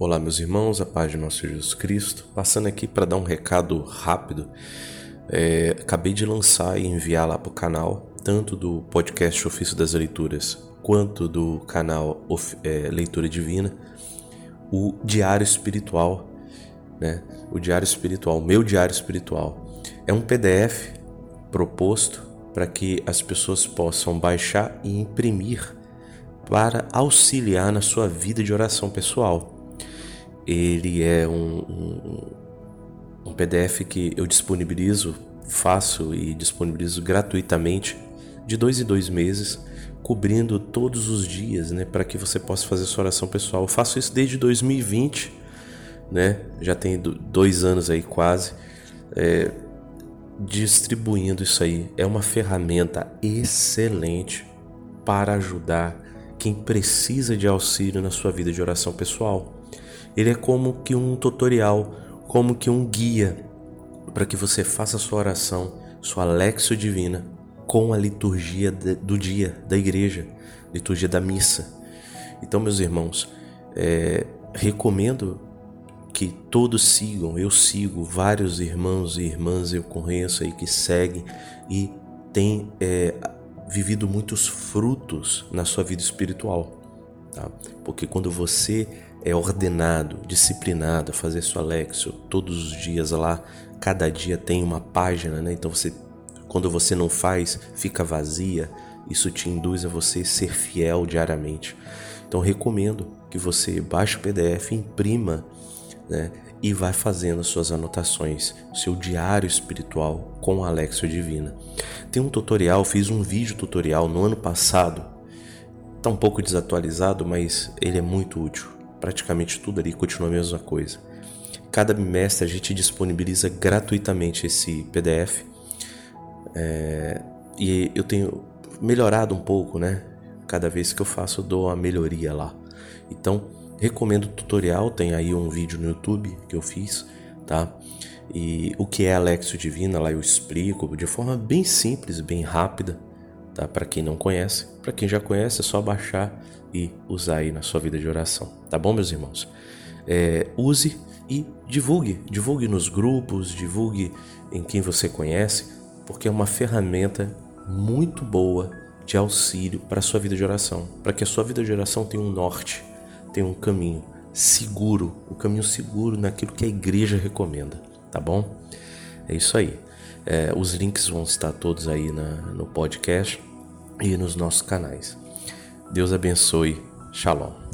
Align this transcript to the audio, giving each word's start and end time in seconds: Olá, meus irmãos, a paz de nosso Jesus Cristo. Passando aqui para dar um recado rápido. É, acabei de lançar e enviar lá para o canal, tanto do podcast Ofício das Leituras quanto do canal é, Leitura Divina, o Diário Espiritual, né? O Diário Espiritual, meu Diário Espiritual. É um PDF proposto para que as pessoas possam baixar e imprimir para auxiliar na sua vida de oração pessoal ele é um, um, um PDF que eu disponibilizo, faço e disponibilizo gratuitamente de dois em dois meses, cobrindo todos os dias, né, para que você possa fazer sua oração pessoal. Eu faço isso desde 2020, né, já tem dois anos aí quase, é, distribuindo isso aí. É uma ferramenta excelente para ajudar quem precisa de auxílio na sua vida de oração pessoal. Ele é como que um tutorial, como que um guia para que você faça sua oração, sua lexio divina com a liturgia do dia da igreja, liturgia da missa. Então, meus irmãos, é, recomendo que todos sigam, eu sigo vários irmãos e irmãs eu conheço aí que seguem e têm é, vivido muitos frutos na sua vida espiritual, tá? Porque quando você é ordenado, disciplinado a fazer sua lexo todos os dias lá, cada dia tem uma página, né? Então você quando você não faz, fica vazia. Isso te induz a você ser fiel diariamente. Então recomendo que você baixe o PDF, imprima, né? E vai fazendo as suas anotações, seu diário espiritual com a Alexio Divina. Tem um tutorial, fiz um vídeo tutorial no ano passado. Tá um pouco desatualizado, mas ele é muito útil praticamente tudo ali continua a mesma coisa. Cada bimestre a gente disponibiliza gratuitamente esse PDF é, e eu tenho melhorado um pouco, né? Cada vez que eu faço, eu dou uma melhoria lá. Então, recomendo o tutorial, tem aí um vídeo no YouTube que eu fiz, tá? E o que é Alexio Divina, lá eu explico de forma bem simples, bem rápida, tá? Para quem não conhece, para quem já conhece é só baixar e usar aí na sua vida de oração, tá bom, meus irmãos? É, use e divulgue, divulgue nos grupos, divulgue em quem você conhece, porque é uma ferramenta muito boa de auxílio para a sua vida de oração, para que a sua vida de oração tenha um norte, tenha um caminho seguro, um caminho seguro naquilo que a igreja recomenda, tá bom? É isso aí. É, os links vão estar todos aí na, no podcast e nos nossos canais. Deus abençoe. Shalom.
Olá, 0.00 0.16
meus 0.16 0.38
irmãos, 0.38 0.80
a 0.80 0.86
paz 0.86 1.10
de 1.10 1.16
nosso 1.16 1.44
Jesus 1.44 1.74
Cristo. 1.74 2.24
Passando 2.32 2.68
aqui 2.68 2.86
para 2.86 3.04
dar 3.04 3.16
um 3.16 3.24
recado 3.24 3.82
rápido. 3.82 4.48
É, 5.28 5.70
acabei 5.70 6.12
de 6.12 6.24
lançar 6.24 6.78
e 6.78 6.86
enviar 6.86 7.26
lá 7.26 7.36
para 7.36 7.50
o 7.50 7.52
canal, 7.52 8.06
tanto 8.22 8.54
do 8.54 8.82
podcast 8.92 9.44
Ofício 9.48 9.74
das 9.74 9.94
Leituras 9.94 10.56
quanto 10.84 11.26
do 11.26 11.58
canal 11.66 12.24
é, 12.62 12.88
Leitura 12.92 13.28
Divina, 13.28 13.76
o 14.70 14.94
Diário 15.02 15.42
Espiritual, 15.42 16.30
né? 17.00 17.24
O 17.50 17.58
Diário 17.58 17.84
Espiritual, 17.84 18.40
meu 18.40 18.62
Diário 18.62 18.92
Espiritual. 18.92 19.82
É 20.06 20.12
um 20.12 20.20
PDF 20.20 20.92
proposto 21.50 22.22
para 22.54 22.68
que 22.68 23.02
as 23.04 23.20
pessoas 23.20 23.66
possam 23.66 24.16
baixar 24.16 24.78
e 24.84 25.00
imprimir 25.00 25.76
para 26.48 26.86
auxiliar 26.92 27.72
na 27.72 27.80
sua 27.80 28.06
vida 28.06 28.44
de 28.44 28.52
oração 28.52 28.88
pessoal 28.88 29.57
ele 30.48 31.02
é 31.02 31.28
um, 31.28 31.58
um, 31.58 32.20
um 33.26 33.32
PDF 33.34 33.80
que 33.86 34.12
eu 34.16 34.26
disponibilizo, 34.26 35.14
faço 35.46 36.14
e 36.14 36.32
disponibilizo 36.32 37.02
gratuitamente 37.02 37.98
de 38.46 38.56
dois 38.56 38.80
em 38.80 38.84
dois 38.84 39.10
meses, 39.10 39.58
cobrindo 40.02 40.58
todos 40.58 41.10
os 41.10 41.28
dias, 41.28 41.70
né, 41.70 41.84
para 41.84 42.02
que 42.02 42.16
você 42.16 42.38
possa 42.38 42.66
fazer 42.66 42.86
sua 42.86 43.02
oração 43.02 43.28
pessoal. 43.28 43.64
Eu 43.64 43.68
faço 43.68 43.98
isso 43.98 44.14
desde 44.14 44.38
2020, 44.38 45.30
né, 46.10 46.40
já 46.62 46.74
tem 46.74 46.98
dois 46.98 47.62
anos 47.62 47.90
aí 47.90 48.02
quase, 48.02 48.52
é, 49.14 49.50
distribuindo 50.40 51.42
isso 51.42 51.62
aí. 51.62 51.90
É 51.94 52.06
uma 52.06 52.22
ferramenta 52.22 53.06
excelente 53.20 54.46
para 55.04 55.34
ajudar 55.34 55.94
quem 56.38 56.54
precisa 56.54 57.36
de 57.36 57.46
auxílio 57.46 58.00
na 58.00 58.10
sua 58.10 58.32
vida 58.32 58.50
de 58.50 58.62
oração 58.62 58.94
pessoal. 58.94 59.52
Ele 60.18 60.30
é 60.30 60.34
como 60.34 60.82
que 60.82 60.96
um 60.96 61.14
tutorial, 61.14 61.94
como 62.26 62.56
que 62.56 62.68
um 62.68 62.84
guia 62.84 63.46
para 64.12 64.26
que 64.26 64.34
você 64.34 64.64
faça 64.64 64.98
sua 64.98 65.20
oração, 65.20 65.74
sua 66.02 66.24
lexio 66.24 66.76
divina 66.76 67.24
com 67.68 67.92
a 67.92 67.96
liturgia 67.96 68.72
do 68.72 69.16
dia 69.16 69.62
da 69.68 69.78
igreja, 69.78 70.26
liturgia 70.74 71.08
da 71.08 71.20
missa. 71.20 71.72
Então, 72.42 72.58
meus 72.58 72.80
irmãos, 72.80 73.28
é, 73.76 74.26
recomendo 74.52 75.40
que 76.12 76.34
todos 76.50 76.82
sigam, 76.82 77.38
eu 77.38 77.48
sigo 77.48 78.02
vários 78.02 78.58
irmãos 78.58 79.18
e 79.18 79.22
irmãs 79.22 79.72
eu 79.72 79.84
conheço 79.84 80.42
aí 80.42 80.50
que 80.50 80.66
seguem 80.66 81.24
e 81.70 81.92
têm 82.32 82.72
é, 82.80 83.14
vivido 83.68 84.08
muitos 84.08 84.48
frutos 84.48 85.46
na 85.52 85.64
sua 85.64 85.84
vida 85.84 86.02
espiritual, 86.02 86.76
tá? 87.32 87.48
Porque 87.84 88.04
quando 88.04 88.32
você 88.32 88.88
é 89.24 89.34
ordenado, 89.34 90.20
disciplinado 90.26 91.12
a 91.12 91.14
fazer 91.14 91.42
sua 91.42 91.62
lexo 91.62 92.12
todos 92.30 92.72
os 92.72 92.82
dias 92.82 93.10
lá, 93.10 93.42
cada 93.80 94.10
dia 94.10 94.36
tem 94.36 94.62
uma 94.62 94.80
página, 94.80 95.42
né? 95.42 95.52
Então 95.52 95.70
você 95.70 95.92
quando 96.48 96.70
você 96.70 96.94
não 96.94 97.08
faz, 97.10 97.60
fica 97.74 98.02
vazia. 98.02 98.70
Isso 99.08 99.30
te 99.30 99.48
induz 99.48 99.84
a 99.84 99.88
você 99.88 100.24
ser 100.24 100.52
fiel 100.52 101.06
diariamente. 101.06 101.76
Então 102.26 102.40
recomendo 102.40 103.06
que 103.30 103.38
você 103.38 103.80
baixe 103.80 104.16
o 104.16 104.20
PDF, 104.20 104.72
imprima, 104.72 105.44
né? 106.08 106.32
E 106.60 106.72
vai 106.72 106.92
fazendo 106.92 107.40
as 107.40 107.46
suas 107.46 107.70
anotações, 107.70 108.54
seu 108.74 108.96
diário 108.96 109.46
espiritual 109.46 110.38
com 110.40 110.64
a 110.64 110.68
Alexio 110.68 111.08
Divina. 111.08 111.54
Tem 112.10 112.20
um 112.20 112.28
tutorial, 112.28 112.84
fiz 112.84 113.10
um 113.10 113.22
vídeo 113.22 113.54
tutorial 113.54 114.08
no 114.08 114.24
ano 114.24 114.36
passado. 114.36 115.04
Tá 116.02 116.10
um 116.10 116.16
pouco 116.16 116.42
desatualizado, 116.42 117.24
mas 117.24 117.70
ele 117.80 117.98
é 117.98 118.02
muito 118.02 118.42
útil 118.42 118.77
praticamente 119.00 119.60
tudo 119.60 119.80
ali 119.80 119.92
continua 119.92 120.28
a 120.28 120.32
mesma 120.32 120.58
coisa. 120.58 120.98
Cada 121.70 121.92
bimestre 121.92 122.44
a 122.44 122.48
gente 122.48 122.72
disponibiliza 122.74 123.48
gratuitamente 123.48 124.46
esse 124.46 124.84
PDF 124.92 125.44
é, 126.54 127.20
e 127.58 127.90
eu 127.94 128.02
tenho 128.02 128.44
melhorado 128.80 129.34
um 129.34 129.40
pouco, 129.40 129.78
né? 129.78 130.02
Cada 130.46 130.68
vez 130.68 130.92
que 130.92 131.02
eu 131.02 131.06
faço, 131.06 131.40
eu 131.40 131.44
dou 131.44 131.66
uma 131.66 131.76
melhoria 131.76 132.32
lá. 132.32 132.54
Então, 133.10 133.44
recomendo 133.78 134.24
o 134.24 134.28
tutorial, 134.28 134.90
tem 134.90 135.14
aí 135.14 135.34
um 135.34 135.48
vídeo 135.48 135.78
no 135.78 135.88
YouTube 135.88 136.36
que 136.48 136.56
eu 136.56 136.62
fiz, 136.62 137.06
tá? 137.46 137.72
E 138.34 138.74
o 138.78 138.86
que 138.86 139.04
é 139.04 139.14
Alexio 139.14 139.58
Divina, 139.58 139.98
lá 139.98 140.12
eu 140.12 140.20
explico 140.20 140.96
de 140.96 141.06
forma 141.06 141.36
bem 141.36 141.64
simples, 141.64 142.20
bem 142.20 142.42
rápida, 142.42 142.98
tá? 143.58 143.66
Para 143.66 143.84
quem 143.84 144.04
não 144.04 144.16
conhece, 144.16 144.66
para 144.80 144.92
quem 144.92 145.08
já 145.08 145.18
conhece 145.18 145.60
é 145.60 145.64
só 145.64 145.82
baixar 145.82 146.32
e 146.72 146.92
usar 147.08 147.38
aí 147.38 147.50
na 147.50 147.60
sua 147.60 147.80
vida 147.80 147.98
de 147.98 148.08
oração, 148.08 148.52
tá 148.70 148.78
bom, 148.78 148.92
meus 148.92 149.10
irmãos? 149.10 149.48
É, 150.06 150.46
use 150.56 150.96
e 151.28 151.44
divulgue, 151.66 152.20
divulgue 152.30 152.68
nos 152.68 152.88
grupos, 152.88 153.50
divulgue 153.50 154.12
em 154.52 154.62
quem 154.62 154.80
você 154.80 155.08
conhece, 155.08 155.72
porque 156.06 156.28
é 156.28 156.30
uma 156.30 156.46
ferramenta 156.46 157.36
muito 157.66 158.24
boa 158.24 158.70
de 159.04 159.16
auxílio 159.16 159.80
para 159.80 159.98
a 159.98 160.02
sua 160.02 160.20
vida 160.20 160.36
de 160.36 160.44
oração, 160.44 160.86
para 161.02 161.12
que 161.12 161.24
a 161.24 161.26
sua 161.26 161.42
vida 161.42 161.64
de 161.64 161.72
oração 161.72 162.04
tenha 162.04 162.22
um 162.22 162.30
norte, 162.30 162.84
tenha 163.32 163.44
um 163.44 163.54
caminho 163.54 164.04
seguro, 164.32 165.16
um 165.28 165.34
caminho 165.34 165.64
seguro 165.64 166.16
naquilo 166.16 166.52
que 166.52 166.64
a 166.64 166.68
igreja 166.68 167.16
recomenda, 167.16 167.82
tá 168.12 168.20
bom? 168.20 168.56
É 169.28 169.34
isso 169.34 169.58
aí. 169.58 169.76
É, 170.24 170.52
os 170.54 170.74
links 170.74 171.08
vão 171.08 171.22
estar 171.24 171.52
todos 171.52 171.88
aí 171.88 172.12
na, 172.12 172.30
no 172.52 172.66
podcast 172.66 173.47
e 174.00 174.16
nos 174.16 174.36
nossos 174.36 174.62
canais. 174.62 175.16
Deus 175.90 176.12
abençoe. 176.12 176.80
Shalom. 177.12 177.67